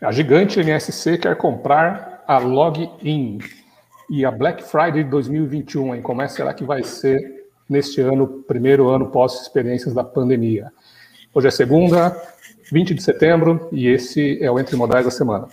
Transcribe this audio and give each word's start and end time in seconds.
A 0.00 0.12
gigante 0.12 0.60
MSC 0.60 1.18
quer 1.18 1.36
comprar 1.36 2.22
a 2.24 2.38
Login 2.38 3.38
e 4.08 4.24
a 4.24 4.30
Black 4.30 4.62
Friday 4.62 5.02
de 5.02 5.10
2021, 5.10 5.96
hein? 5.96 6.02
Como 6.02 6.22
é 6.22 6.28
será 6.28 6.54
que 6.54 6.62
vai 6.62 6.84
ser 6.84 7.18
neste 7.68 8.00
ano, 8.00 8.44
primeiro 8.46 8.88
ano 8.88 9.10
pós-experiências 9.10 9.92
da 9.92 10.04
pandemia? 10.04 10.70
Hoje 11.34 11.48
é 11.48 11.50
segunda, 11.50 12.16
20 12.70 12.94
de 12.94 13.02
setembro, 13.02 13.68
e 13.72 13.88
esse 13.88 14.40
é 14.40 14.48
o 14.48 14.60
Entre 14.60 14.76
Modais 14.76 15.04
da 15.04 15.10
semana. 15.10 15.48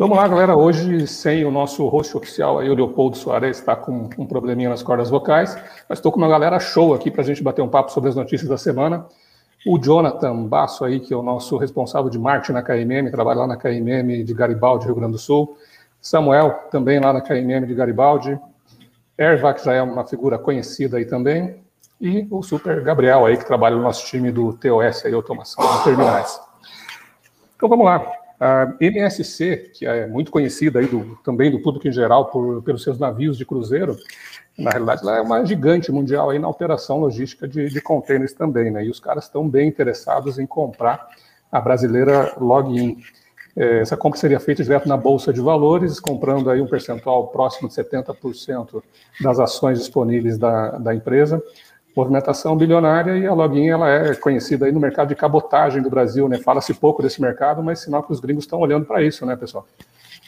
Vamos 0.00 0.16
lá, 0.16 0.26
galera. 0.26 0.56
Hoje, 0.56 1.06
sem 1.06 1.44
o 1.44 1.50
nosso 1.50 1.86
host 1.86 2.16
oficial, 2.16 2.58
aí, 2.58 2.70
o 2.70 2.74
Leopoldo 2.74 3.18
Soares, 3.18 3.58
está 3.58 3.76
com 3.76 4.08
um 4.16 4.24
probleminha 4.24 4.70
nas 4.70 4.82
cordas 4.82 5.10
vocais, 5.10 5.54
mas 5.86 5.98
estou 5.98 6.10
com 6.10 6.16
uma 6.16 6.26
galera 6.26 6.58
show 6.58 6.94
aqui 6.94 7.10
para 7.10 7.20
a 7.20 7.24
gente 7.24 7.42
bater 7.42 7.60
um 7.60 7.68
papo 7.68 7.92
sobre 7.92 8.08
as 8.08 8.16
notícias 8.16 8.48
da 8.48 8.56
semana. 8.56 9.04
O 9.66 9.78
Jonathan 9.78 10.46
Basso, 10.46 10.86
aí, 10.86 11.00
que 11.00 11.12
é 11.12 11.16
o 11.18 11.22
nosso 11.22 11.58
responsável 11.58 12.08
de 12.08 12.18
marketing 12.18 12.52
na 12.52 12.62
KMM, 12.62 13.10
trabalha 13.10 13.40
lá 13.40 13.46
na 13.46 13.58
KMM 13.58 14.24
de 14.24 14.32
Garibaldi, 14.32 14.86
Rio 14.86 14.94
Grande 14.94 15.12
do 15.12 15.18
Sul. 15.18 15.54
Samuel, 16.00 16.50
também 16.70 16.98
lá 16.98 17.12
na 17.12 17.20
KMM 17.20 17.66
de 17.66 17.74
Garibaldi. 17.74 18.40
Erva, 19.18 19.52
que 19.52 19.62
já 19.62 19.74
é 19.74 19.82
uma 19.82 20.06
figura 20.06 20.38
conhecida 20.38 20.96
aí 20.96 21.04
também. 21.04 21.62
E 22.00 22.26
o 22.30 22.42
Super 22.42 22.82
Gabriel, 22.82 23.26
aí, 23.26 23.36
que 23.36 23.44
trabalha 23.44 23.76
no 23.76 23.82
nosso 23.82 24.06
time 24.06 24.32
do 24.32 24.54
TOS, 24.54 25.04
aí, 25.04 25.12
Automação 25.12 25.62
de 25.76 25.84
Terminais. 25.84 26.40
Então, 27.54 27.68
vamos 27.68 27.84
lá. 27.84 28.19
A 28.40 28.74
MSC, 28.80 29.70
que 29.74 29.84
é 29.84 30.06
muito 30.06 30.30
conhecida 30.30 30.78
aí 30.78 30.86
do, 30.86 31.18
também 31.22 31.50
do 31.50 31.60
público 31.60 31.86
em 31.86 31.92
geral 31.92 32.30
por, 32.30 32.62
pelos 32.62 32.82
seus 32.82 32.98
navios 32.98 33.36
de 33.36 33.44
cruzeiro, 33.44 33.94
na 34.56 34.70
realidade 34.70 35.02
ela 35.02 35.18
é 35.18 35.20
uma 35.20 35.44
gigante 35.44 35.92
mundial 35.92 36.30
aí 36.30 36.38
na 36.38 36.48
operação 36.48 37.00
logística 37.00 37.46
de, 37.46 37.68
de 37.68 37.80
containers 37.82 38.32
também, 38.32 38.70
né? 38.70 38.84
E 38.84 38.90
os 38.90 38.98
caras 38.98 39.24
estão 39.24 39.46
bem 39.46 39.68
interessados 39.68 40.38
em 40.38 40.46
comprar 40.46 41.06
a 41.52 41.60
brasileira 41.60 42.34
Login. 42.40 42.98
É, 43.54 43.80
essa 43.80 43.96
compra 43.96 44.18
seria 44.18 44.40
feita 44.40 44.62
direto 44.62 44.88
na 44.88 44.96
Bolsa 44.96 45.34
de 45.34 45.40
Valores, 45.40 46.00
comprando 46.00 46.50
aí 46.50 46.62
um 46.62 46.66
percentual 46.66 47.28
próximo 47.28 47.68
de 47.68 47.74
70% 47.74 48.82
das 49.20 49.38
ações 49.38 49.78
disponíveis 49.78 50.38
da, 50.38 50.78
da 50.78 50.94
empresa 50.94 51.42
movimentação 51.96 52.56
bilionária 52.56 53.16
e 53.18 53.26
a 53.26 53.34
Login 53.34 53.68
ela 53.68 53.88
é 53.88 54.14
conhecida 54.14 54.66
aí 54.66 54.72
no 54.72 54.80
mercado 54.80 55.08
de 55.08 55.14
cabotagem 55.14 55.82
do 55.82 55.90
Brasil, 55.90 56.28
né? 56.28 56.38
Fala-se 56.38 56.72
pouco 56.74 57.02
desse 57.02 57.20
mercado, 57.20 57.62
mas 57.62 57.80
sinal 57.80 58.02
que 58.02 58.12
os 58.12 58.20
gringos 58.20 58.44
estão 58.44 58.60
olhando 58.60 58.86
para 58.86 59.02
isso, 59.02 59.26
né, 59.26 59.36
pessoal? 59.36 59.66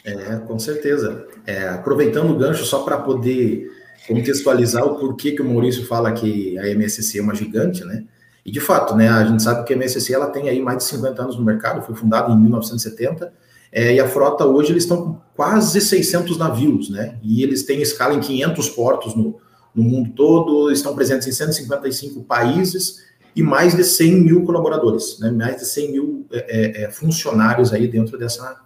É, 0.03 0.35
com 0.37 0.59
certeza. 0.59 1.25
É, 1.47 1.69
aproveitando 1.69 2.31
o 2.31 2.37
gancho 2.37 2.65
só 2.65 2.83
para 2.83 2.97
poder 2.97 3.71
contextualizar 4.07 4.83
o 4.85 4.99
porquê 4.99 5.31
que 5.31 5.41
o 5.41 5.45
Maurício 5.45 5.85
fala 5.85 6.11
que 6.11 6.57
a 6.59 6.67
MSC 6.67 7.19
é 7.19 7.21
uma 7.21 7.33
gigante, 7.33 7.85
né? 7.85 8.03
E 8.45 8.51
de 8.51 8.59
fato, 8.59 8.93
né, 8.93 9.07
a 9.07 9.23
gente 9.23 9.41
sabe 9.41 9.63
que 9.65 9.71
a 9.71 9.75
MSC 9.75 10.13
ela 10.13 10.27
tem 10.27 10.49
aí 10.49 10.61
mais 10.61 10.79
de 10.79 10.83
50 10.83 11.21
anos 11.21 11.37
no 11.37 11.45
mercado, 11.45 11.81
foi 11.81 11.95
fundada 11.95 12.29
em 12.29 12.37
1970, 12.37 13.31
é, 13.71 13.95
e 13.95 13.99
a 14.01 14.07
frota 14.07 14.45
hoje 14.45 14.71
eles 14.73 14.83
estão 14.83 15.01
com 15.01 15.21
quase 15.33 15.79
600 15.79 16.37
navios, 16.37 16.89
né? 16.89 17.15
E 17.23 17.41
eles 17.41 17.63
têm 17.63 17.81
escala 17.81 18.13
em 18.13 18.19
500 18.19 18.69
portos 18.69 19.15
no, 19.15 19.37
no 19.75 19.83
mundo 19.83 20.11
todo, 20.15 20.71
estão 20.71 20.95
presentes 20.95 21.27
em 21.27 21.31
155 21.31 22.23
países 22.23 23.03
e 23.35 23.41
mais 23.41 23.75
de 23.75 23.83
100 23.83 24.21
mil 24.21 24.43
colaboradores, 24.43 25.19
né? 25.19 25.31
mais 25.31 25.57
de 25.57 25.65
100 25.65 25.91
mil 25.91 26.27
é, 26.31 26.37
é, 26.37 26.83
é, 26.83 26.91
funcionários 26.91 27.73
aí 27.73 27.87
dentro 27.87 28.17
dessa, 28.17 28.61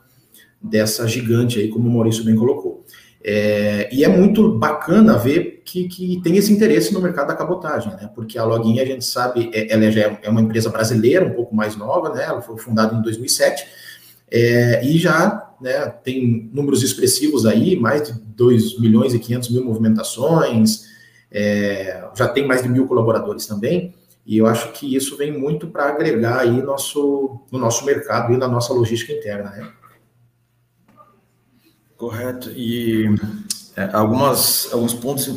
dessa 0.62 1.08
gigante 1.08 1.60
aí, 1.60 1.70
como 1.70 1.88
o 1.88 1.92
Maurício 1.94 2.24
bem 2.24 2.36
colocou. 2.36 2.84
É, 3.24 3.90
e 3.92 4.04
é 4.04 4.08
muito 4.08 4.58
bacana 4.58 5.18
ver 5.18 5.62
que, 5.66 5.88
que 5.88 6.22
tem 6.22 6.38
esse 6.38 6.52
interesse 6.52 6.94
no 6.94 7.02
mercado 7.02 7.28
da 7.28 7.36
cabotagem, 7.36 7.92
né? 7.94 8.10
Porque 8.14 8.38
a 8.38 8.44
Login, 8.44 8.80
a 8.80 8.86
gente 8.86 9.04
sabe, 9.04 9.50
é, 9.54 9.74
ela 9.74 9.92
já 9.92 10.02
é, 10.02 10.20
é 10.24 10.30
uma 10.30 10.40
empresa 10.40 10.70
brasileira, 10.70 11.26
um 11.26 11.34
pouco 11.34 11.56
mais 11.56 11.76
nova, 11.76 12.14
né? 12.14 12.24
Ela 12.24 12.42
foi 12.42 12.58
fundada 12.58 12.96
em 12.96 13.02
2007 13.02 13.66
é, 14.30 14.86
e 14.86 14.98
já 14.98 15.54
né, 15.62 15.88
tem 16.04 16.50
números 16.54 16.84
expressivos 16.84 17.46
aí, 17.46 17.76
mais 17.76 18.04
de 18.04 18.14
2 18.14 18.80
milhões 18.80 19.14
e 19.14 19.20
500 19.20 19.50
mil 19.50 19.66
movimentações, 19.66 20.86
é, 21.32 22.08
já 22.16 22.28
tem 22.28 22.48
mais 22.48 22.64
de 22.64 22.70
mil 22.70 22.88
colaboradores 22.88 23.46
também, 23.46 23.94
e 24.26 24.38
eu 24.38 24.46
acho 24.46 24.74
que 24.74 24.94
isso 24.94 25.16
vem 25.16 25.32
muito 25.32 25.68
para 25.68 25.88
agregar 25.88 26.40
aí 26.40 26.62
nosso, 26.62 27.40
no 27.50 27.58
nosso 27.58 27.86
mercado 27.86 28.34
e 28.34 28.38
na 28.38 28.48
nossa 28.48 28.74
logística 28.74 29.14
interna, 29.14 29.50
né? 29.52 29.72
Correto. 31.96 32.52
E 32.52 33.06
é, 33.76 33.90
algumas, 33.94 34.70
alguns 34.72 34.94
pontos 34.94 35.34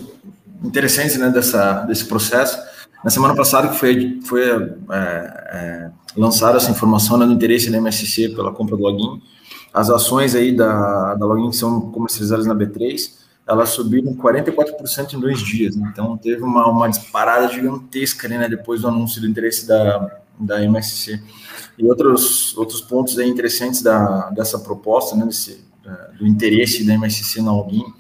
interessantes 0.63 1.17
né, 1.17 1.31
dessa, 1.31 1.83
desse 1.83 2.05
processo. 2.05 2.59
Na 3.05 3.11
semana 3.11 3.35
passada 3.35 3.69
que 3.69 3.79
foi, 3.79 4.21
foi 4.25 4.43
é, 4.43 4.77
é, 4.91 5.91
lançada 6.17 6.59
essa 6.59 6.71
informação 6.71 7.17
né, 7.17 7.25
no 7.25 7.33
interesse 7.33 7.71
da 7.71 7.79
MSC 7.79 8.31
pela 8.31 8.53
compra 8.53 8.77
do 8.77 8.83
login, 8.83 9.23
as 9.73 9.89
ações 9.89 10.35
aí 10.35 10.55
da, 10.55 11.15
da 11.15 11.25
login 11.25 11.53
são 11.53 11.81
comercializadas 11.93 12.45
na 12.45 12.55
B3, 12.55 13.20
elas 13.51 13.71
subiram 13.71 14.15
44% 14.15 15.15
em 15.15 15.21
dois 15.21 15.41
dias. 15.41 15.75
Então, 15.75 16.17
teve 16.17 16.41
uma, 16.41 16.69
uma 16.69 16.89
disparada 16.89 17.53
gigantesca 17.53 18.29
né, 18.29 18.49
depois 18.49 18.83
do 18.83 18.89
anúncio 18.89 19.21
do 19.21 19.27
interesse 19.27 19.67
da, 19.67 20.21
da 20.39 20.63
MSC. 20.63 21.21
E 21.77 21.85
outros, 21.85 22.57
outros 22.57 22.81
pontos 22.81 23.19
aí 23.19 23.29
interessantes 23.29 23.83
da, 23.83 24.31
dessa 24.31 24.61
proposta, 24.61 25.17
né, 25.17 25.27
desse, 25.27 25.65
do 26.17 26.27
interesse 26.29 26.87
da 26.87 26.95
MSC 26.95 27.43
na 27.43 27.51
Alguin, 27.51 27.93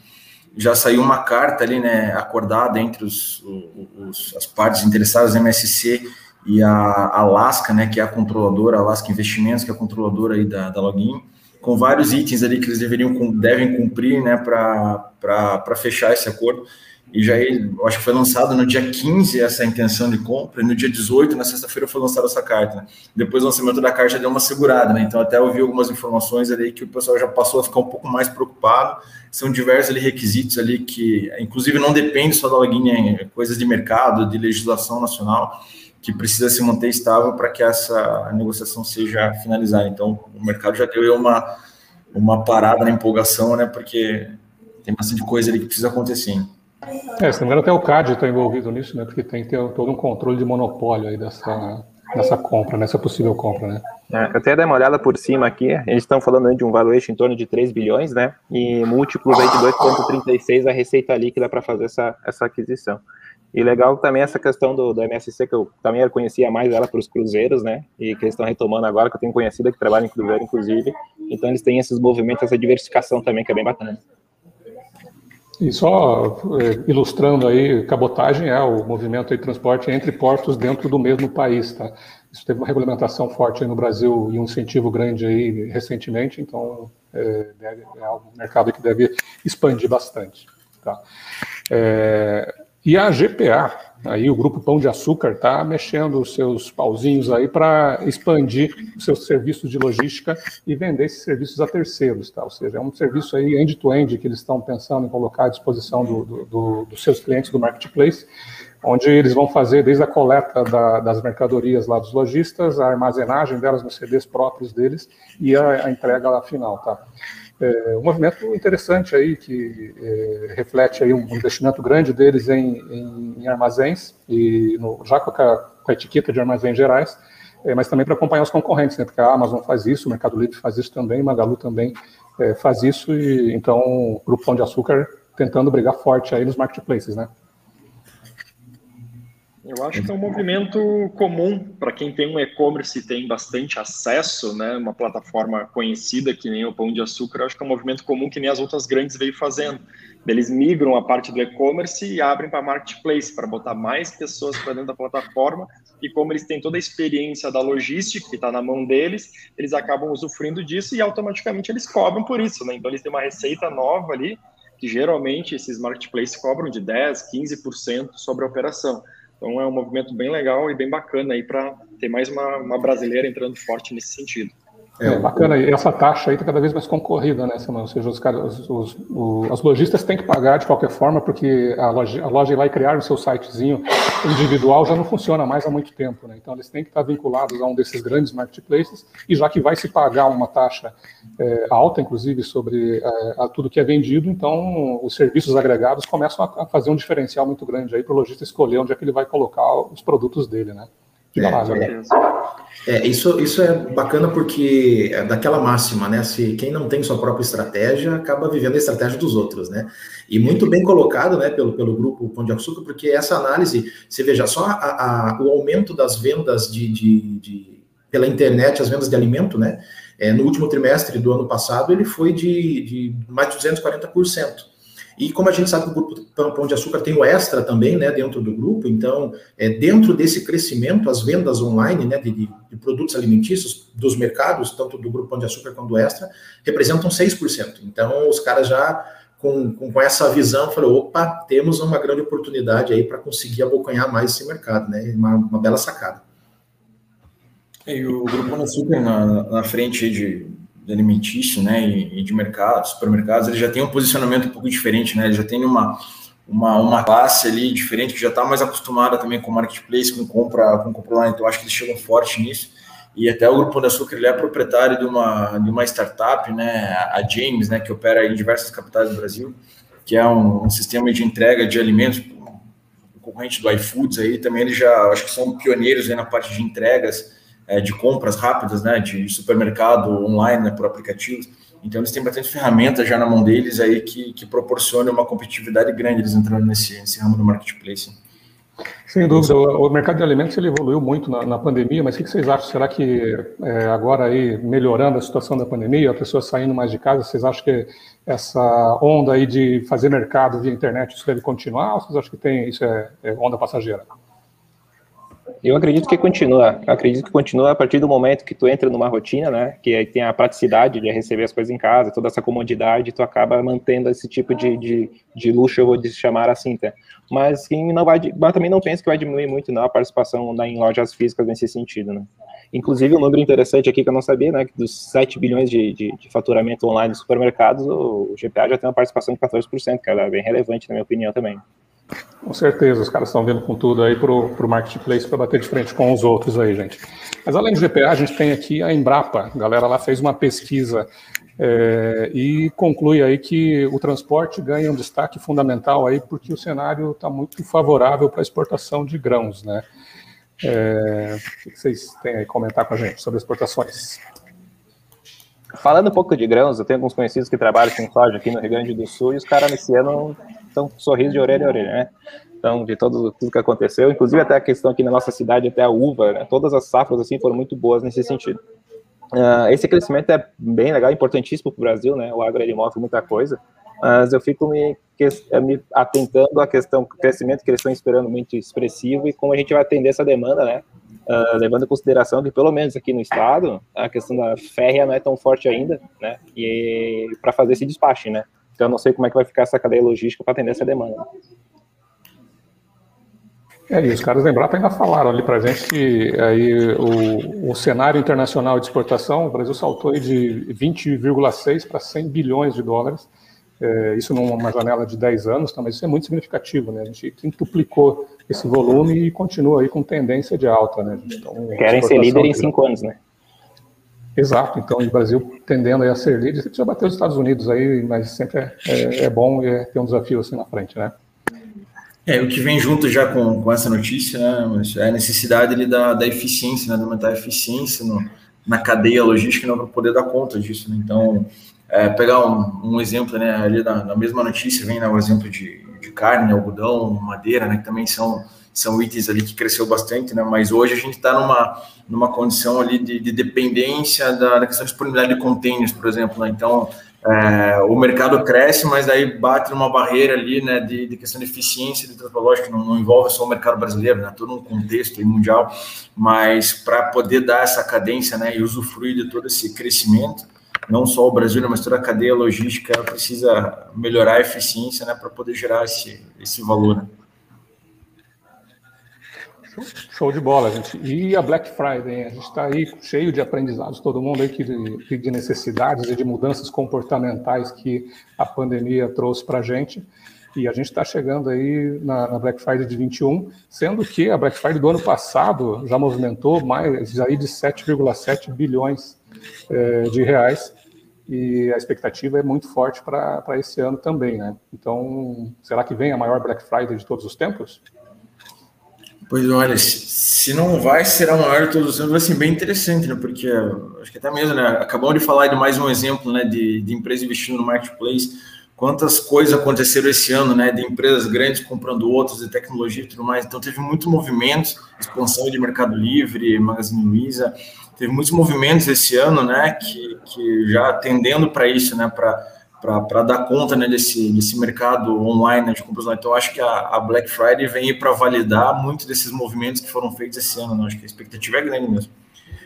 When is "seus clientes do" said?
107.03-107.59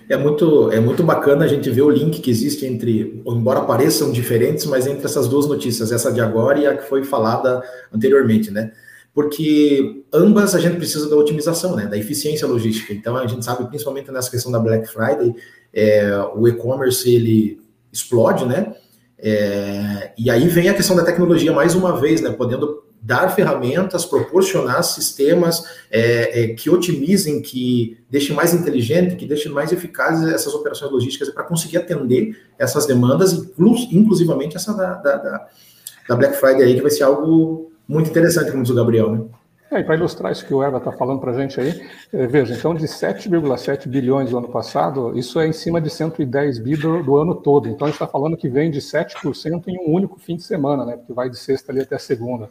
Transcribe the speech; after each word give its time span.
É 0.09 0.17
muito, 0.17 0.71
é 0.71 0.79
muito 0.79 1.03
bacana 1.03 1.47
a 1.47 1.49
gente 1.49 1.69
ver 1.69 1.83
o 1.83 1.91
link 1.91 2.21
que 2.21 2.31
existe 2.31 2.65
entre, 2.65 3.21
embora 3.27 3.63
pareçam 3.63 4.13
diferentes, 4.13 4.65
mas 4.67 4.87
entre 4.87 5.05
essas 5.05 5.27
duas 5.27 5.49
notícias, 5.49 5.91
essa 5.91 6.13
de 6.13 6.21
agora 6.21 6.61
e 6.61 6.67
a 6.69 6.77
que 6.77 6.89
foi 6.89 7.03
falada 7.03 7.61
anteriormente, 7.93 8.53
né? 8.53 8.71
Porque 9.15 10.03
ambas 10.13 10.55
a 10.55 10.59
gente 10.59 10.77
precisa 10.77 11.09
da 11.09 11.17
otimização, 11.17 11.77
né? 11.77 11.87
Da 11.87 11.97
eficiência 11.97 12.49
logística. 12.49 12.93
Então 12.93 13.17
a 13.17 13.27
gente 13.27 13.45
sabe, 13.45 13.67
principalmente 13.69 14.11
nessa 14.11 14.31
questão 14.31 14.51
da 14.51 14.59
Black 14.59 14.89
Friday, 14.89 15.35
é, 15.73 16.11
o 16.35 16.49
e-commerce 16.49 17.09
ele 17.09 17.61
explode, 17.93 18.45
né? 18.45 18.75
É, 19.17 20.13
e 20.19 20.29
aí 20.29 20.49
vem 20.49 20.69
a 20.69 20.75
questão 20.75 20.97
da 20.97 21.05
tecnologia 21.05 21.53
mais 21.53 21.75
uma 21.75 21.99
vez, 21.99 22.21
né, 22.21 22.31
podendo 22.31 22.83
dar 23.01 23.29
ferramentas, 23.29 24.05
proporcionar 24.05 24.83
sistemas 24.83 25.65
é, 25.91 26.43
é, 26.43 26.49
que 26.49 26.69
otimizem, 26.69 27.41
que 27.41 27.99
deixem 28.11 28.35
mais 28.35 28.53
inteligente, 28.53 29.15
que 29.15 29.27
deixem 29.27 29.53
mais 29.53 29.73
eficazes 29.73 30.33
essas 30.33 30.55
operações 30.55 30.91
logísticas 30.91 31.29
para 31.31 31.45
conseguir 31.45 31.77
atender 31.77 32.37
essas 32.59 32.87
demandas, 32.87 33.33
inclus, 33.33 33.87
inclusivamente 33.93 34.57
essa 34.57 34.75
da, 34.75 34.95
da, 34.95 35.49
da 36.09 36.17
Black 36.17 36.37
Friday 36.37 36.63
aí, 36.63 36.75
que 36.75 36.83
vai 36.83 36.91
ser 36.91 37.03
algo 37.05 37.71
muito 37.89 38.11
interessante, 38.11 38.51
como 38.51 38.63
diz 38.63 38.71
o 38.71 38.75
Gabriel, 38.75 39.13
né? 39.13 39.25
É, 39.71 39.83
para 39.83 39.97
ilustrar 39.97 40.31
isso 40.31 40.47
que 40.47 40.55
o 40.55 40.63
Eva 40.63 40.79
está 40.79 40.93
falando 40.93 41.21
para 41.21 41.33
a 41.33 41.35
gente 41.35 41.59
aí, 41.61 41.85
é, 42.13 42.27
veja, 42.29 42.55
então 42.55 42.75
de 42.75 42.87
7,7 42.87 43.89
bilhões 43.89 44.31
do 44.31 44.39
ano 44.39 44.49
passado, 44.49 45.19
isso 45.19 45.41
é 45.41 45.49
em 45.49 45.53
cima 45.53 45.81
de 45.81 45.91
110 45.91 46.61
bi 46.61 46.77
do, 46.77 47.03
do 47.03 47.17
ano 47.17 47.35
todo. 47.35 47.69
Então 47.69 47.87
a 47.87 47.91
gente 47.91 47.97
está 47.97 48.07
falando 48.07 48.37
que 48.37 48.49
vem 48.49 48.71
de 48.71 48.81
7% 48.81 49.65
em 49.67 49.79
um 49.79 49.93
único 49.93 50.19
fim 50.21 50.37
de 50.37 50.45
semana, 50.45 50.85
né? 50.85 50.97
Porque 50.97 51.13
vai 51.13 51.29
de 51.29 51.37
sexta 51.37 51.73
ali 51.73 51.81
até 51.81 51.99
segunda. 51.99 52.51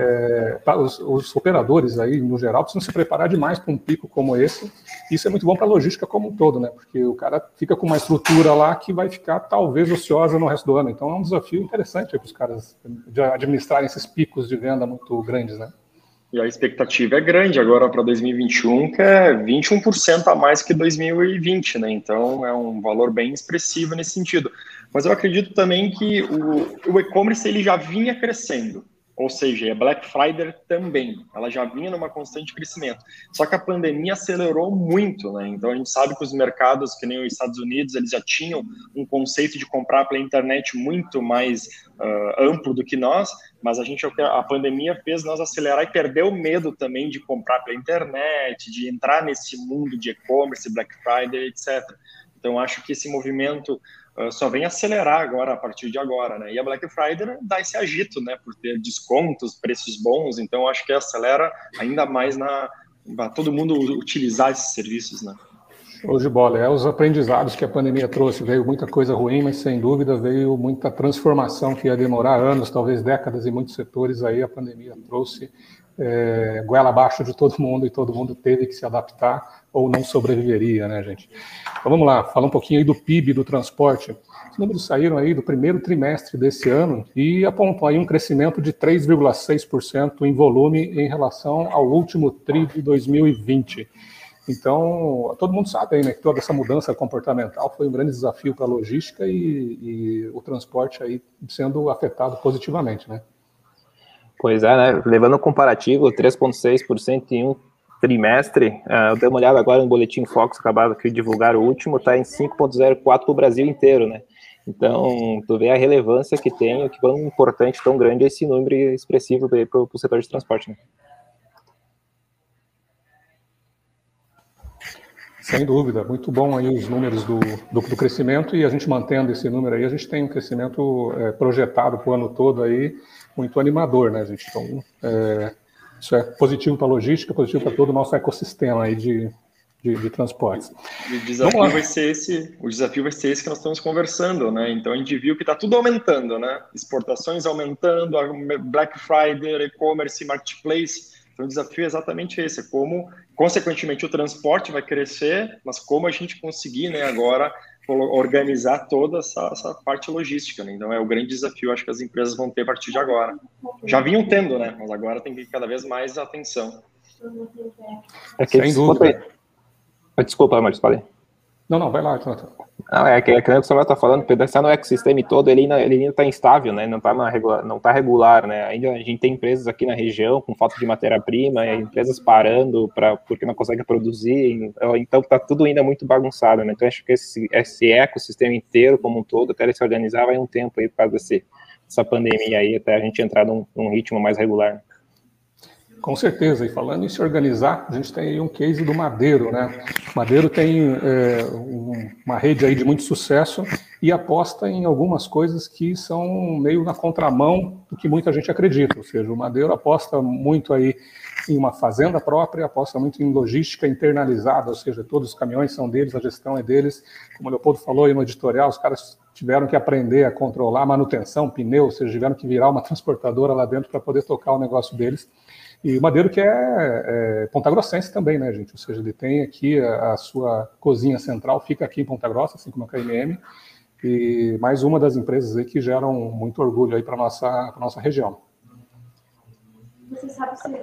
É, 0.00 0.60
os, 0.76 1.00
os, 1.00 1.34
operadores 1.34 1.98
aí, 1.98 2.20
no 2.20 2.38
geral, 2.38 2.62
precisam 2.62 2.80
se 2.80 2.92
preparar 2.92 3.28
demais 3.28 3.58
para 3.58 3.74
um 3.74 3.76
pico 3.76 4.06
como 4.06 4.36
esse. 4.36 4.70
Isso 5.10 5.26
é 5.26 5.30
muito 5.30 5.44
bom 5.44 5.56
para 5.56 5.66
a 5.66 5.68
logística 5.68 6.06
como 6.06 6.28
um 6.28 6.36
todo, 6.36 6.60
né? 6.60 6.68
Porque 6.68 7.04
o 7.04 7.16
cara 7.16 7.44
fica 7.56 7.74
com 7.74 7.84
uma 7.84 7.96
estrutura 7.96 8.54
lá 8.54 8.76
que 8.76 8.92
vai 8.92 9.08
ficar 9.08 9.40
talvez 9.40 9.90
ociosa 9.90 10.38
no 10.38 10.46
resto 10.46 10.66
do 10.66 10.76
ano. 10.76 10.88
Então 10.88 11.10
é 11.10 11.14
um 11.14 11.22
desafio 11.22 11.60
interessante 11.60 12.16
para 12.16 12.24
os 12.24 12.30
caras 12.30 12.76
de 13.08 13.20
administrarem 13.20 13.86
esses 13.86 14.06
picos 14.06 14.48
de 14.48 14.56
venda 14.56 14.86
muito 14.86 15.20
grandes, 15.24 15.58
né? 15.58 15.72
E 16.32 16.40
a 16.40 16.46
expectativa 16.46 17.16
é 17.16 17.20
grande 17.20 17.58
agora 17.58 17.88
para 17.88 18.02
2021, 18.02 18.92
que 18.92 19.02
é 19.02 19.34
21% 19.34 20.28
a 20.28 20.34
mais 20.36 20.62
que 20.62 20.74
2020, 20.74 21.76
né? 21.80 21.90
Então 21.90 22.46
é 22.46 22.54
um 22.54 22.80
valor 22.80 23.10
bem 23.10 23.32
expressivo 23.32 23.96
nesse 23.96 24.10
sentido. 24.10 24.48
Mas 24.94 25.06
eu 25.06 25.10
acredito 25.10 25.54
também 25.54 25.90
que 25.90 26.22
o, 26.22 26.92
o 26.92 27.00
e-commerce 27.00 27.48
ele 27.48 27.64
já 27.64 27.74
vinha 27.74 28.14
crescendo. 28.14 28.84
Ou 29.18 29.28
seja, 29.28 29.72
a 29.72 29.74
Black 29.74 30.06
Friday 30.06 30.54
também, 30.68 31.26
ela 31.34 31.50
já 31.50 31.64
vinha 31.64 31.90
numa 31.90 32.08
constante 32.08 32.54
crescimento. 32.54 33.04
Só 33.32 33.44
que 33.46 33.54
a 33.56 33.58
pandemia 33.58 34.12
acelerou 34.12 34.70
muito, 34.70 35.32
né? 35.32 35.48
Então 35.48 35.72
a 35.72 35.74
gente 35.74 35.90
sabe 35.90 36.16
que 36.16 36.22
os 36.22 36.32
mercados, 36.32 36.94
que 36.94 37.04
nem 37.04 37.18
os 37.18 37.32
Estados 37.32 37.58
Unidos, 37.58 37.96
eles 37.96 38.10
já 38.10 38.20
tinham 38.20 38.62
um 38.94 39.04
conceito 39.04 39.58
de 39.58 39.66
comprar 39.66 40.04
pela 40.04 40.20
internet 40.20 40.76
muito 40.76 41.20
mais 41.20 41.66
uh, 41.98 42.42
amplo 42.44 42.72
do 42.72 42.84
que 42.84 42.96
nós, 42.96 43.28
mas 43.60 43.80
a 43.80 43.84
gente 43.84 44.06
a 44.06 44.42
pandemia 44.44 44.94
fez 45.04 45.24
nós 45.24 45.40
acelerar 45.40 45.82
e 45.82 45.90
perder 45.90 46.22
o 46.22 46.30
medo 46.30 46.70
também 46.70 47.08
de 47.08 47.18
comprar 47.18 47.58
pela 47.64 47.76
internet, 47.76 48.70
de 48.70 48.88
entrar 48.88 49.24
nesse 49.24 49.56
mundo 49.56 49.98
de 49.98 50.10
e-commerce, 50.10 50.72
Black 50.72 50.94
Friday, 51.02 51.48
etc. 51.48 51.82
Então 52.38 52.56
acho 52.56 52.84
que 52.84 52.92
esse 52.92 53.10
movimento 53.10 53.80
ah, 54.18 54.30
só 54.32 54.48
vem 54.48 54.64
acelerar 54.64 55.20
agora, 55.20 55.52
a 55.52 55.56
partir 55.56 55.90
de 55.90 55.98
agora, 55.98 56.38
né? 56.38 56.52
E 56.52 56.58
a 56.58 56.64
Black 56.64 56.88
Friday 56.88 57.38
dá 57.42 57.60
esse 57.60 57.76
agito, 57.76 58.20
né? 58.20 58.36
Por 58.44 58.54
ter 58.56 58.78
descontos, 58.80 59.54
preços 59.54 60.02
bons, 60.02 60.38
então 60.38 60.66
acho 60.66 60.84
que 60.84 60.92
acelera 60.92 61.52
ainda 61.78 62.04
mais 62.04 62.36
na 62.36 62.68
todo 63.34 63.50
mundo 63.50 63.74
utilizar 63.98 64.50
esses 64.50 64.74
serviços, 64.74 65.22
né? 65.22 65.34
Show 66.00 66.18
de 66.18 66.28
bola. 66.28 66.58
É 66.58 66.68
os 66.68 66.84
aprendizados 66.84 67.56
que 67.56 67.64
a 67.64 67.68
pandemia 67.68 68.06
trouxe. 68.06 68.44
Veio 68.44 68.64
muita 68.64 68.86
coisa 68.86 69.14
ruim, 69.14 69.42
mas 69.42 69.56
sem 69.56 69.80
dúvida 69.80 70.16
veio 70.16 70.56
muita 70.56 70.90
transformação 70.90 71.74
que 71.74 71.88
ia 71.88 71.96
demorar 71.96 72.36
anos, 72.36 72.70
talvez 72.70 73.02
décadas 73.02 73.46
em 73.46 73.50
muitos 73.50 73.74
setores. 73.74 74.22
Aí 74.22 74.42
a 74.42 74.48
pandemia 74.48 74.94
trouxe 75.06 75.50
é, 75.98 76.62
goela 76.64 76.90
abaixo 76.90 77.24
de 77.24 77.36
todo 77.36 77.56
mundo 77.58 77.86
e 77.86 77.90
todo 77.90 78.14
mundo 78.14 78.34
teve 78.34 78.66
que 78.66 78.72
se 78.72 78.86
adaptar 78.86 79.64
ou 79.72 79.88
não 79.88 80.02
sobreviveria, 80.04 80.86
né, 80.86 81.02
gente? 81.02 81.28
Então 81.80 81.90
vamos 81.90 82.06
lá, 82.06 82.24
falar 82.24 82.46
um 82.46 82.50
pouquinho 82.50 82.80
aí 82.80 82.84
do 82.84 82.94
PIB 82.94 83.32
do 83.32 83.44
transporte. 83.44 84.16
Os 84.52 84.58
números 84.58 84.86
saíram 84.86 85.18
aí 85.18 85.34
do 85.34 85.42
primeiro 85.42 85.80
trimestre 85.80 86.38
desse 86.38 86.70
ano 86.70 87.04
e 87.14 87.44
apontam 87.44 87.88
aí 87.88 87.98
um 87.98 88.06
crescimento 88.06 88.62
de 88.62 88.72
3,6% 88.72 90.22
em 90.22 90.32
volume 90.32 90.80
em 90.80 91.08
relação 91.08 91.68
ao 91.72 91.86
último 91.88 92.30
TRI 92.30 92.66
de 92.66 92.82
2020. 92.82 93.88
Então, 94.48 95.36
todo 95.38 95.52
mundo 95.52 95.68
sabe 95.68 95.96
aí, 95.96 96.02
né, 96.02 96.12
que 96.12 96.22
toda 96.22 96.38
essa 96.38 96.54
mudança 96.54 96.94
comportamental 96.94 97.72
foi 97.76 97.86
um 97.86 97.92
grande 97.92 98.12
desafio 98.12 98.54
para 98.54 98.64
a 98.64 98.68
logística 98.68 99.26
e, 99.26 99.78
e 99.82 100.30
o 100.32 100.40
transporte 100.40 101.02
aí 101.02 101.20
sendo 101.48 101.90
afetado 101.90 102.38
positivamente, 102.38 103.10
né? 103.10 103.20
Pois 104.38 104.62
é, 104.62 104.76
né? 104.76 105.02
Levando 105.04 105.34
o 105.34 105.38
comparativo, 105.38 106.12
3,6% 106.12 107.32
em 107.32 107.44
um 107.44 107.56
trimestre, 108.00 108.68
uh, 108.86 109.10
eu 109.10 109.16
dei 109.16 109.28
uma 109.28 109.38
olhada 109.38 109.58
agora 109.58 109.82
no 109.82 109.88
Boletim 109.88 110.24
Fox, 110.24 110.58
acabado 110.58 110.96
de 110.96 111.10
divulgar 111.10 111.56
o 111.56 111.62
último, 111.62 111.96
está 111.96 112.16
em 112.16 112.22
5,04% 112.22 113.02
para 113.02 113.30
o 113.30 113.34
Brasil 113.34 113.66
inteiro, 113.66 114.06
né? 114.06 114.22
Então, 114.66 115.42
tu 115.48 115.58
vê 115.58 115.70
a 115.70 115.76
relevância 115.76 116.36
que 116.36 116.50
tem, 116.50 116.84
o 116.84 116.90
que 116.90 117.00
quão 117.00 117.18
importante, 117.18 117.82
tão 117.82 117.96
grande 117.96 118.24
é 118.24 118.26
esse 118.26 118.46
número 118.46 118.74
expressivo 118.74 119.48
para 119.48 119.80
o 119.80 119.98
setor 119.98 120.20
de 120.20 120.28
transporte. 120.28 120.68
Né? 120.68 120.76
Sem 125.40 125.64
dúvida, 125.64 126.04
muito 126.04 126.30
bom 126.30 126.58
aí 126.58 126.68
os 126.68 126.86
números 126.86 127.24
do, 127.24 127.40
do, 127.72 127.80
do, 127.80 127.96
crescimento 127.96 128.54
e 128.54 128.66
a 128.66 128.68
gente 128.68 128.86
mantendo 128.86 129.32
esse 129.32 129.48
número 129.48 129.74
aí, 129.74 129.86
a 129.86 129.88
gente 129.88 130.06
tem 130.06 130.24
um 130.24 130.28
crescimento 130.28 131.14
é, 131.16 131.32
projetado 131.32 131.96
para 131.96 132.10
o 132.10 132.12
ano 132.12 132.28
todo 132.28 132.62
aí, 132.62 132.94
muito 133.38 133.58
animador, 133.58 134.10
né, 134.10 134.26
gente? 134.26 134.46
Então, 134.48 134.84
é, 135.02 135.54
isso 136.00 136.14
é 136.14 136.22
positivo 136.22 136.76
para 136.76 136.86
a 136.86 136.90
logística, 136.90 137.32
positivo 137.32 137.64
para 137.64 137.76
todo 137.76 137.90
o 137.90 137.92
nosso 137.92 138.14
ecossistema 138.14 138.84
aí 138.84 138.94
de, 138.94 139.30
de, 139.82 139.94
de 139.96 140.10
transportes. 140.10 140.70
O 141.08 141.24
desafio 141.24 141.70
vai 141.70 141.82
ser 141.82 142.10
esse, 142.10 142.56
o 142.60 142.68
desafio 142.68 143.02
vai 143.02 143.12
ser 143.12 143.30
esse 143.30 143.42
que 143.42 143.48
nós 143.48 143.58
estamos 143.58 143.80
conversando, 143.80 144.50
né? 144.50 144.70
Então 144.70 144.92
a 144.92 144.96
gente 144.96 145.16
viu 145.16 145.36
que 145.36 145.42
está 145.42 145.54
tudo 145.54 145.76
aumentando, 145.76 146.38
né? 146.38 146.62
Exportações 146.74 147.46
aumentando, 147.46 148.16
Black 148.60 148.98
Friday, 148.98 149.66
e-commerce, 149.66 150.24
marketplace. 150.24 151.18
Então 151.32 151.44
o 151.44 151.48
desafio 151.48 151.84
é 151.84 151.86
exatamente 151.86 152.40
esse, 152.40 152.60
é 152.60 152.64
como, 152.64 153.08
consequentemente, 153.36 154.04
o 154.04 154.08
transporte 154.08 154.72
vai 154.72 154.82
crescer, 154.82 155.60
mas 155.64 155.78
como 155.78 156.06
a 156.06 156.10
gente 156.10 156.40
conseguir, 156.40 156.90
né, 156.90 157.02
agora 157.02 157.54
organizar 157.88 158.86
toda 158.86 159.18
essa, 159.18 159.48
essa 159.52 159.74
parte 159.84 160.10
logística. 160.10 160.62
Né? 160.62 160.74
Então 160.74 160.92
é 160.92 161.00
o 161.00 161.06
grande 161.06 161.28
desafio, 161.28 161.72
acho 161.72 161.84
que 161.84 161.90
as 161.90 162.00
empresas 162.00 162.36
vão 162.36 162.50
ter 162.50 162.62
a 162.62 162.66
partir 162.66 162.90
de 162.90 162.98
agora. 162.98 163.38
Já 163.84 164.00
vinham 164.00 164.26
tendo, 164.26 164.58
né? 164.58 164.76
Mas 164.78 164.90
agora 164.90 165.20
tem 165.20 165.34
que 165.34 165.44
ter 165.44 165.50
cada 165.50 165.66
vez 165.66 165.84
mais 165.84 166.18
atenção. 166.18 166.82
É 168.38 168.46
que 168.46 168.60
Sem 168.60 168.74
dúvida. 168.74 169.26
Desculpa, 170.24 170.60
Marcos, 170.60 170.80
falei. 170.80 171.02
Não, 171.68 171.78
não, 171.78 171.90
vai 171.90 172.02
lá, 172.02 172.16
Jonathan. 172.18 172.48
Não, 172.90 173.06
é 173.06 173.20
que, 173.20 173.32
é 173.32 173.42
que 173.42 173.50
o 173.50 173.62
Samuel 173.62 173.82
está 173.82 173.94
falando, 173.94 174.24
pensar 174.24 174.62
no 174.62 174.68
ecossistema 174.68 175.22
todo, 175.22 175.50
ele 175.50 175.60
ainda, 175.62 175.78
ele 175.78 175.96
ainda 175.96 176.08
está 176.08 176.24
instável, 176.24 176.72
né? 176.72 176.86
Não 176.86 176.96
está 176.96 177.28
regular, 177.28 177.80
tá 177.80 177.92
regular, 177.92 178.46
né? 178.46 178.64
Ainda 178.64 178.92
a 178.92 178.98
gente 178.98 179.18
tem 179.18 179.34
empresas 179.34 179.66
aqui 179.66 179.84
na 179.84 179.94
região 179.94 180.40
com 180.40 180.54
falta 180.54 180.74
de 180.78 180.86
matéria-prima, 180.86 181.66
empresas 181.66 182.18
parando 182.18 182.90
para 182.94 183.14
porque 183.14 183.44
não 183.44 183.54
conseguem 183.54 183.84
produzir, 183.84 184.72
então 184.96 185.20
está 185.20 185.38
tudo 185.38 185.64
ainda 185.64 185.82
muito 185.82 186.06
bagunçado, 186.06 186.64
né? 186.64 186.72
Então 186.72 186.88
acho 186.88 187.04
que 187.04 187.12
esse, 187.12 187.46
esse 187.52 187.92
ecossistema 187.92 188.54
inteiro 188.54 188.96
como 188.96 189.20
um 189.20 189.24
todo, 189.24 189.52
até 189.52 189.64
ele 189.64 189.74
se 189.74 189.84
organizar, 189.84 190.24
vai 190.24 190.38
um 190.38 190.46
tempo 190.46 190.80
aí 190.80 190.88
por 190.88 190.96
causa 190.96 191.12
desse, 191.12 191.44
dessa 191.86 192.02
pandemia 192.02 192.58
aí, 192.58 192.76
até 192.76 192.96
a 192.96 193.00
gente 193.00 193.20
entrar 193.20 193.44
num, 193.44 193.66
num 193.76 193.90
ritmo 193.90 194.18
mais 194.18 194.38
regular. 194.38 194.82
Com 196.00 196.14
certeza, 196.14 196.64
e 196.64 196.68
falando 196.68 197.04
em 197.04 197.08
se 197.08 197.20
organizar, 197.20 197.86
a 197.88 197.92
gente 197.92 198.12
tem 198.12 198.28
aí 198.28 198.40
um 198.40 198.48
case 198.48 198.84
do 198.84 198.94
Madeiro, 198.94 199.50
né? 199.50 199.84
Madeiro 200.14 200.48
tem 200.48 200.96
é, 201.02 201.44
um, 201.52 202.10
uma 202.24 202.38
rede 202.38 202.64
aí 202.64 202.74
de 202.74 202.84
muito 202.84 203.02
sucesso 203.02 203.64
e 204.00 204.12
aposta 204.12 204.68
em 204.68 204.84
algumas 204.84 205.26
coisas 205.26 205.66
que 205.66 205.96
são 205.96 206.56
meio 206.58 206.84
na 206.84 206.94
contramão 206.94 207.80
do 207.90 207.96
que 207.96 208.08
muita 208.08 208.32
gente 208.32 208.50
acredita, 208.50 208.96
ou 208.96 209.04
seja, 209.04 209.32
o 209.32 209.36
Madeiro 209.36 209.72
aposta 209.72 210.22
muito 210.22 210.72
aí 210.72 210.94
uma 211.56 211.72
fazenda 211.72 212.20
própria, 212.20 212.64
aposta 212.66 212.98
muito 212.98 213.22
em 213.22 213.32
logística 213.32 213.86
internalizada, 213.86 214.68
ou 214.68 214.74
seja, 214.74 215.04
todos 215.04 215.30
os 215.30 215.34
caminhões 215.34 215.72
são 215.72 215.88
deles, 215.88 216.14
a 216.14 216.20
gestão 216.20 216.58
é 216.58 216.62
deles, 216.62 217.02
como 217.36 217.48
o 217.48 217.52
Leopoldo 217.52 217.78
falou 217.78 218.04
aí 218.04 218.14
no 218.14 218.22
editorial, 218.22 218.68
os 218.68 218.78
caras 218.78 219.18
tiveram 219.32 219.66
que 219.66 219.76
aprender 219.76 220.24
a 220.24 220.30
controlar 220.30 220.84
manutenção, 220.84 221.48
pneu, 221.48 221.84
ou 221.84 221.90
seja, 221.90 222.12
tiveram 222.12 222.34
que 222.34 222.46
virar 222.46 222.68
uma 222.68 222.82
transportadora 222.82 223.52
lá 223.52 223.64
dentro 223.64 223.90
para 223.90 224.00
poder 224.00 224.22
tocar 224.24 224.52
o 224.52 224.58
negócio 224.58 224.96
deles, 224.96 225.30
e 225.82 225.96
o 225.96 226.02
Madeiro 226.02 226.28
que 226.28 226.40
é, 226.40 226.46
é 226.46 227.48
Ponta 227.52 227.70
Grossense 227.70 228.12
também, 228.12 228.38
né, 228.38 228.52
gente? 228.52 228.72
Ou 228.72 228.78
seja, 228.78 229.00
ele 229.00 229.12
tem 229.12 229.42
aqui 229.42 229.78
a, 229.78 230.12
a, 230.12 230.16
sua 230.16 230.68
cozinha 230.80 231.18
central, 231.18 231.60
fica 231.60 231.84
aqui 231.84 232.00
em 232.00 232.04
Ponta 232.04 232.28
Grossa, 232.28 232.56
assim 232.56 232.70
como 232.70 232.84
a 232.84 232.88
KMM, 232.88 233.38
e 234.02 234.58
mais 234.60 234.82
uma 234.82 234.98
das 234.98 235.16
empresas 235.16 235.56
aí 235.56 235.64
que 235.64 235.80
geram 235.80 236.12
muito 236.12 236.60
orgulho 236.60 236.96
aí 236.96 237.02
para 237.02 237.16
nossa 237.16 237.74
nossa 237.78 238.00
região. 238.00 238.47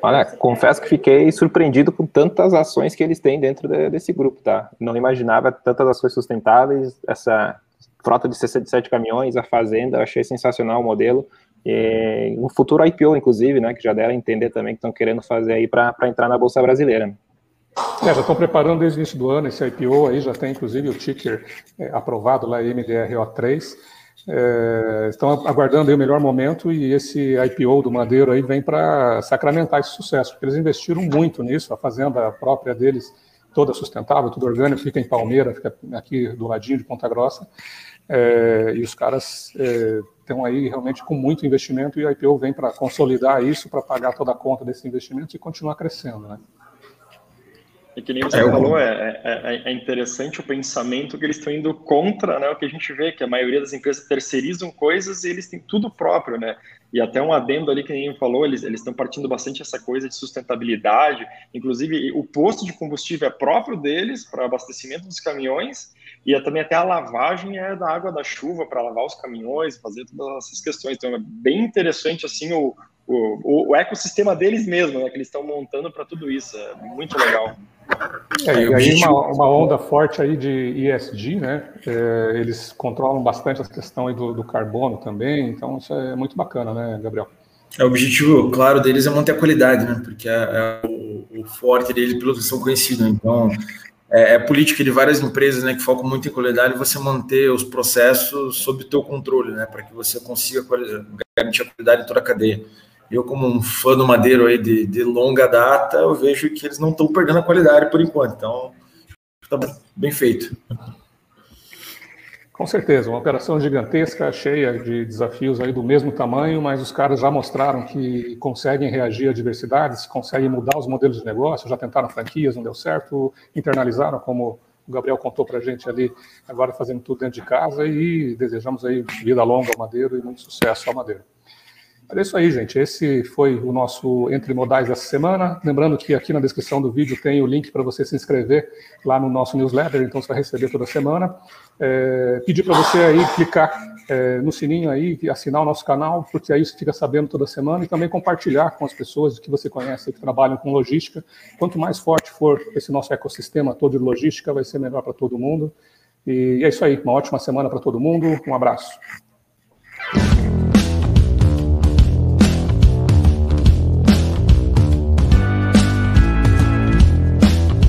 Olha, 0.01 0.25
confesso 0.25 0.81
que 0.81 0.89
fiquei 0.89 1.31
surpreendido 1.31 1.91
com 1.91 2.05
tantas 2.05 2.53
ações 2.53 2.95
que 2.95 3.03
eles 3.03 3.19
têm 3.19 3.39
dentro 3.39 3.67
de, 3.67 3.89
desse 3.89 4.13
grupo, 4.13 4.41
tá? 4.41 4.69
Não 4.79 4.95
imaginava 4.95 5.51
tantas 5.51 5.87
ações 5.87 6.13
sustentáveis, 6.13 6.99
essa 7.07 7.59
frota 8.03 8.29
de 8.29 8.37
67 8.37 8.89
caminhões, 8.89 9.35
a 9.35 9.43
fazenda, 9.43 10.01
achei 10.01 10.23
sensacional 10.23 10.81
o 10.81 10.83
modelo. 10.83 11.27
E 11.65 12.35
um 12.37 12.47
futuro 12.47 12.85
IPO, 12.85 13.15
inclusive, 13.15 13.59
né, 13.59 13.73
que 13.73 13.81
já 13.81 13.91
deram 13.91 14.11
a 14.11 14.15
entender 14.15 14.51
também 14.51 14.75
que 14.75 14.77
estão 14.77 14.91
querendo 14.91 15.21
fazer 15.23 15.53
aí 15.53 15.67
para 15.67 15.95
entrar 16.03 16.29
na 16.29 16.37
Bolsa 16.37 16.61
Brasileira. 16.61 17.11
É, 18.03 18.13
já 18.13 18.21
estão 18.21 18.35
preparando 18.35 18.79
desde 18.79 18.97
o 18.97 18.99
início 18.99 19.17
do 19.17 19.29
ano 19.29 19.47
esse 19.47 19.65
IPO, 19.65 20.07
aí 20.07 20.21
já 20.21 20.31
tem 20.31 20.51
inclusive 20.51 20.87
o 20.89 20.93
ticker 20.93 21.43
é, 21.79 21.89
aprovado 21.89 22.47
lá, 22.47 22.61
MDRO3. 22.61 23.75
É, 24.27 25.07
estão 25.09 25.29
aguardando 25.47 25.93
o 25.93 25.97
melhor 25.97 26.19
momento 26.19 26.71
e 26.71 26.91
esse 26.91 27.35
IPO 27.35 27.83
do 27.83 27.91
Madeiro 27.91 28.31
aí 28.31 28.41
vem 28.41 28.61
para 28.61 29.21
sacramentar 29.21 29.79
esse 29.79 29.91
sucesso, 29.91 30.31
porque 30.31 30.45
eles 30.45 30.55
investiram 30.55 31.03
muito 31.03 31.43
nisso, 31.43 31.73
a 31.73 31.77
fazenda 31.77 32.31
própria 32.31 32.73
deles, 32.73 33.13
toda 33.53 33.73
sustentável, 33.73 34.31
tudo 34.31 34.47
orgânico, 34.47 34.81
fica 34.81 34.99
em 34.99 35.07
Palmeira, 35.07 35.53
fica 35.53 35.75
aqui 35.93 36.27
do 36.29 36.47
ladinho 36.47 36.79
de 36.79 36.83
Ponta 36.83 37.07
Grossa, 37.07 37.47
é, 38.09 38.73
e 38.75 38.81
os 38.81 38.95
caras 38.95 39.51
é, 39.57 39.99
estão 40.19 40.43
aí 40.43 40.69
realmente 40.69 41.03
com 41.05 41.13
muito 41.13 41.45
investimento 41.45 41.99
e 41.99 42.05
o 42.05 42.09
IPO 42.09 42.37
vem 42.37 42.51
para 42.51 42.71
consolidar 42.71 43.43
isso, 43.43 43.69
para 43.69 43.81
pagar 43.81 44.13
toda 44.13 44.31
a 44.31 44.35
conta 44.35 44.65
desse 44.65 44.87
investimento 44.87 45.35
e 45.35 45.39
continuar 45.39 45.75
crescendo, 45.75 46.27
né? 46.27 46.39
E 47.95 48.01
que 48.01 48.11
nem 48.11 48.23
você 48.23 48.39
é, 48.39 48.43
falou, 48.43 48.77
é, 48.77 49.21
é, 49.23 49.61
é, 49.65 49.71
interessante 49.71 50.41
o 50.41 50.43
pensamento 50.43 51.17
que 51.17 51.23
eles 51.23 51.37
estão 51.37 51.53
indo 51.53 51.73
contra 51.73 52.39
né, 52.39 52.49
o 52.49 52.55
que 52.55 52.65
a 52.65 52.69
gente 52.69 52.91
vê, 52.91 53.13
que 53.13 53.23
a 53.23 53.27
maioria 53.27 53.61
das 53.61 53.71
empresas 53.71 54.05
terceirizam 54.05 54.69
coisas 54.69 55.23
e 55.23 55.29
eles 55.29 55.47
têm 55.47 55.59
tudo 55.59 55.89
próprio, 55.89 56.37
né? 56.37 56.57
E 56.91 56.99
até 56.99 57.21
um 57.21 57.31
adendo 57.31 57.71
ali 57.71 57.83
que 57.83 57.93
nem 57.93 58.15
falou, 58.15 58.45
eles 58.45 58.63
estão 58.63 58.93
partindo 58.93 59.27
bastante 59.27 59.61
essa 59.61 59.79
coisa 59.79 60.07
de 60.07 60.15
sustentabilidade, 60.15 61.25
inclusive 61.53 62.11
o 62.11 62.23
posto 62.23 62.65
de 62.65 62.73
combustível 62.73 63.27
é 63.27 63.31
próprio 63.31 63.77
deles 63.77 64.25
para 64.25 64.45
abastecimento 64.45 65.05
dos 65.05 65.19
caminhões, 65.19 65.93
e 66.25 66.37
também 66.41 66.61
até 66.61 66.75
a 66.75 66.83
lavagem 66.83 67.57
é 67.57 67.75
da 67.75 67.89
água 67.89 68.11
da 68.11 68.23
chuva 68.23 68.65
para 68.65 68.81
lavar 68.81 69.05
os 69.05 69.15
caminhões, 69.15 69.77
fazer 69.77 70.05
todas 70.05 70.45
essas 70.45 70.61
questões. 70.61 70.97
Então 70.97 71.15
é 71.15 71.19
bem 71.19 71.63
interessante 71.63 72.25
assim 72.25 72.53
o, 72.53 72.75
o, 73.07 73.69
o 73.71 73.75
ecossistema 73.75 74.35
deles 74.35 74.65
mesmo, 74.65 74.99
né, 74.99 75.09
que 75.09 75.17
eles 75.17 75.27
estão 75.27 75.43
montando 75.43 75.91
para 75.91 76.05
tudo 76.05 76.29
isso. 76.31 76.57
É 76.57 76.75
muito 76.75 77.17
legal. 77.17 77.55
É, 78.47 78.63
e 78.63 78.73
aí 78.73 78.95
uma, 78.95 79.27
uma, 79.27 79.49
onda 79.49 79.77
forte 79.77 80.21
aí 80.21 80.35
de 80.35 80.87
ESG, 80.87 81.35
né? 81.35 81.63
É, 81.85 82.31
eles 82.39 82.73
controlam 82.73 83.21
bastante 83.21 83.61
a 83.61 83.65
questão 83.65 84.07
aí 84.07 84.15
do, 84.15 84.33
do, 84.33 84.43
carbono 84.43 84.97
também, 84.97 85.49
então 85.49 85.77
isso 85.77 85.93
é 85.93 86.15
muito 86.15 86.35
bacana, 86.35 86.73
né, 86.73 86.99
Gabriel? 87.01 87.29
É, 87.77 87.83
o 87.83 87.87
objetivo, 87.87 88.49
claro, 88.49 88.81
deles 88.81 89.05
é 89.05 89.09
manter 89.11 89.33
a 89.33 89.37
qualidade, 89.37 89.85
né? 89.85 90.01
Porque 90.03 90.27
é, 90.27 90.33
é 90.33 90.87
o, 90.87 91.41
o, 91.41 91.45
forte 91.45 91.93
deles, 91.93 92.17
pelo 92.17 92.33
que 92.33 92.41
são 92.41 92.59
conhecidos. 92.59 93.05
Né? 93.05 93.09
Então, 93.09 93.49
é, 94.09 94.33
é, 94.33 94.39
política 94.39 94.83
de 94.83 94.89
várias 94.89 95.21
empresas, 95.21 95.63
né, 95.63 95.75
que 95.75 95.81
focam 95.81 96.09
muito 96.09 96.27
em 96.27 96.31
qualidade, 96.31 96.77
você 96.77 96.97
manter 96.97 97.51
os 97.51 97.63
processos 97.63 98.57
sob 98.57 98.83
teu 98.85 99.03
controle, 99.03 99.51
né? 99.51 99.67
Para 99.67 99.83
que 99.83 99.93
você 99.93 100.19
consiga 100.19 100.65
garantir 101.37 101.61
a 101.61 101.65
qualidade 101.65 102.03
em 102.03 102.05
toda 102.07 102.19
a 102.19 102.23
cadeia 102.23 102.63
eu, 103.09 103.23
como 103.23 103.47
um 103.47 103.61
fã 103.61 103.95
do 103.95 104.07
Madeiro 104.07 104.47
aí 104.47 104.57
de, 104.57 104.85
de 104.85 105.03
longa 105.03 105.47
data, 105.47 105.97
eu 105.97 106.15
vejo 106.15 106.49
que 106.53 106.65
eles 106.65 106.79
não 106.79 106.89
estão 106.89 107.07
perdendo 107.07 107.39
a 107.39 107.43
qualidade 107.43 107.91
por 107.91 108.01
enquanto. 108.01 108.35
Então, 108.35 108.71
está 109.43 109.59
bem 109.95 110.11
feito. 110.11 110.55
Com 112.51 112.65
certeza, 112.65 113.09
uma 113.09 113.19
operação 113.19 113.59
gigantesca, 113.59 114.31
cheia 114.31 114.79
de 114.79 115.05
desafios 115.05 115.59
aí 115.59 115.73
do 115.73 115.83
mesmo 115.83 116.11
tamanho, 116.13 116.61
mas 116.61 116.81
os 116.81 116.89
caras 116.89 117.19
já 117.19 117.29
mostraram 117.29 117.85
que 117.85 118.37
conseguem 118.37 118.89
reagir 118.89 119.27
a 119.27 119.33
diversidades, 119.33 120.07
conseguem 120.07 120.47
mudar 120.47 120.77
os 120.77 120.87
modelos 120.87 121.17
de 121.19 121.25
negócio, 121.25 121.67
já 121.67 121.75
tentaram 121.75 122.07
franquias, 122.07 122.55
não 122.55 122.63
deu 122.63 122.73
certo, 122.73 123.33
internalizaram, 123.53 124.19
como 124.19 124.57
o 124.87 124.91
Gabriel 124.91 125.17
contou 125.17 125.45
para 125.45 125.57
a 125.57 125.61
gente 125.61 125.89
ali, 125.89 126.09
agora 126.47 126.71
fazendo 126.71 127.01
tudo 127.01 127.19
dentro 127.19 127.41
de 127.41 127.45
casa 127.45 127.85
e 127.85 128.35
desejamos 128.35 128.85
aí 128.85 129.03
vida 129.21 129.43
longa 129.43 129.71
ao 129.73 129.79
Madeiro 129.79 130.17
e 130.17 130.21
muito 130.21 130.41
sucesso 130.41 130.89
ao 130.89 130.95
Madeiro. 130.95 131.23
É 132.13 132.21
isso 132.21 132.37
aí, 132.37 132.51
gente. 132.51 132.77
Esse 132.77 133.23
foi 133.23 133.55
o 133.55 133.71
nosso 133.71 134.31
Entre 134.31 134.53
Modais 134.53 134.87
dessa 134.87 135.07
semana. 135.07 135.59
Lembrando 135.65 135.97
que 135.97 136.13
aqui 136.13 136.31
na 136.31 136.39
descrição 136.39 136.79
do 136.81 136.91
vídeo 136.91 137.19
tem 137.21 137.41
o 137.41 137.47
link 137.47 137.71
para 137.71 137.81
você 137.81 138.05
se 138.05 138.15
inscrever 138.15 138.69
lá 139.03 139.19
no 139.19 139.27
nosso 139.27 139.57
newsletter, 139.57 140.01
então 140.03 140.21
você 140.21 140.27
vai 140.27 140.37
receber 140.37 140.69
toda 140.69 140.85
semana. 140.85 141.35
É, 141.79 142.41
pedir 142.45 142.63
para 142.63 142.75
você 142.75 142.99
aí 142.99 143.25
clicar 143.35 143.71
é, 144.07 144.37
no 144.37 144.51
sininho 144.51 144.91
aí 144.91 145.17
e 145.21 145.29
assinar 145.29 145.63
o 145.63 145.65
nosso 145.65 145.83
canal, 145.83 146.27
porque 146.31 146.53
aí 146.53 146.63
você 146.63 146.77
fica 146.77 146.93
sabendo 146.93 147.27
toda 147.27 147.47
semana 147.47 147.83
e 147.83 147.87
também 147.87 148.07
compartilhar 148.07 148.71
com 148.71 148.85
as 148.85 148.93
pessoas 148.93 149.39
que 149.39 149.49
você 149.49 149.67
conhece 149.67 150.13
que 150.13 150.21
trabalham 150.21 150.57
com 150.57 150.71
logística. 150.71 151.25
Quanto 151.57 151.79
mais 151.79 151.97
forte 151.97 152.29
for 152.29 152.61
esse 152.75 152.91
nosso 152.91 153.11
ecossistema 153.13 153.73
todo 153.73 153.97
de 153.97 154.03
logística, 154.03 154.53
vai 154.53 154.63
ser 154.63 154.77
melhor 154.77 155.01
para 155.01 155.13
todo 155.13 155.39
mundo. 155.39 155.73
E 156.25 156.61
é 156.63 156.69
isso 156.69 156.85
aí. 156.85 156.99
Uma 157.03 157.13
ótima 157.13 157.39
semana 157.39 157.67
para 157.67 157.79
todo 157.79 157.99
mundo. 157.99 158.39
Um 158.47 158.53
abraço. 158.53 158.91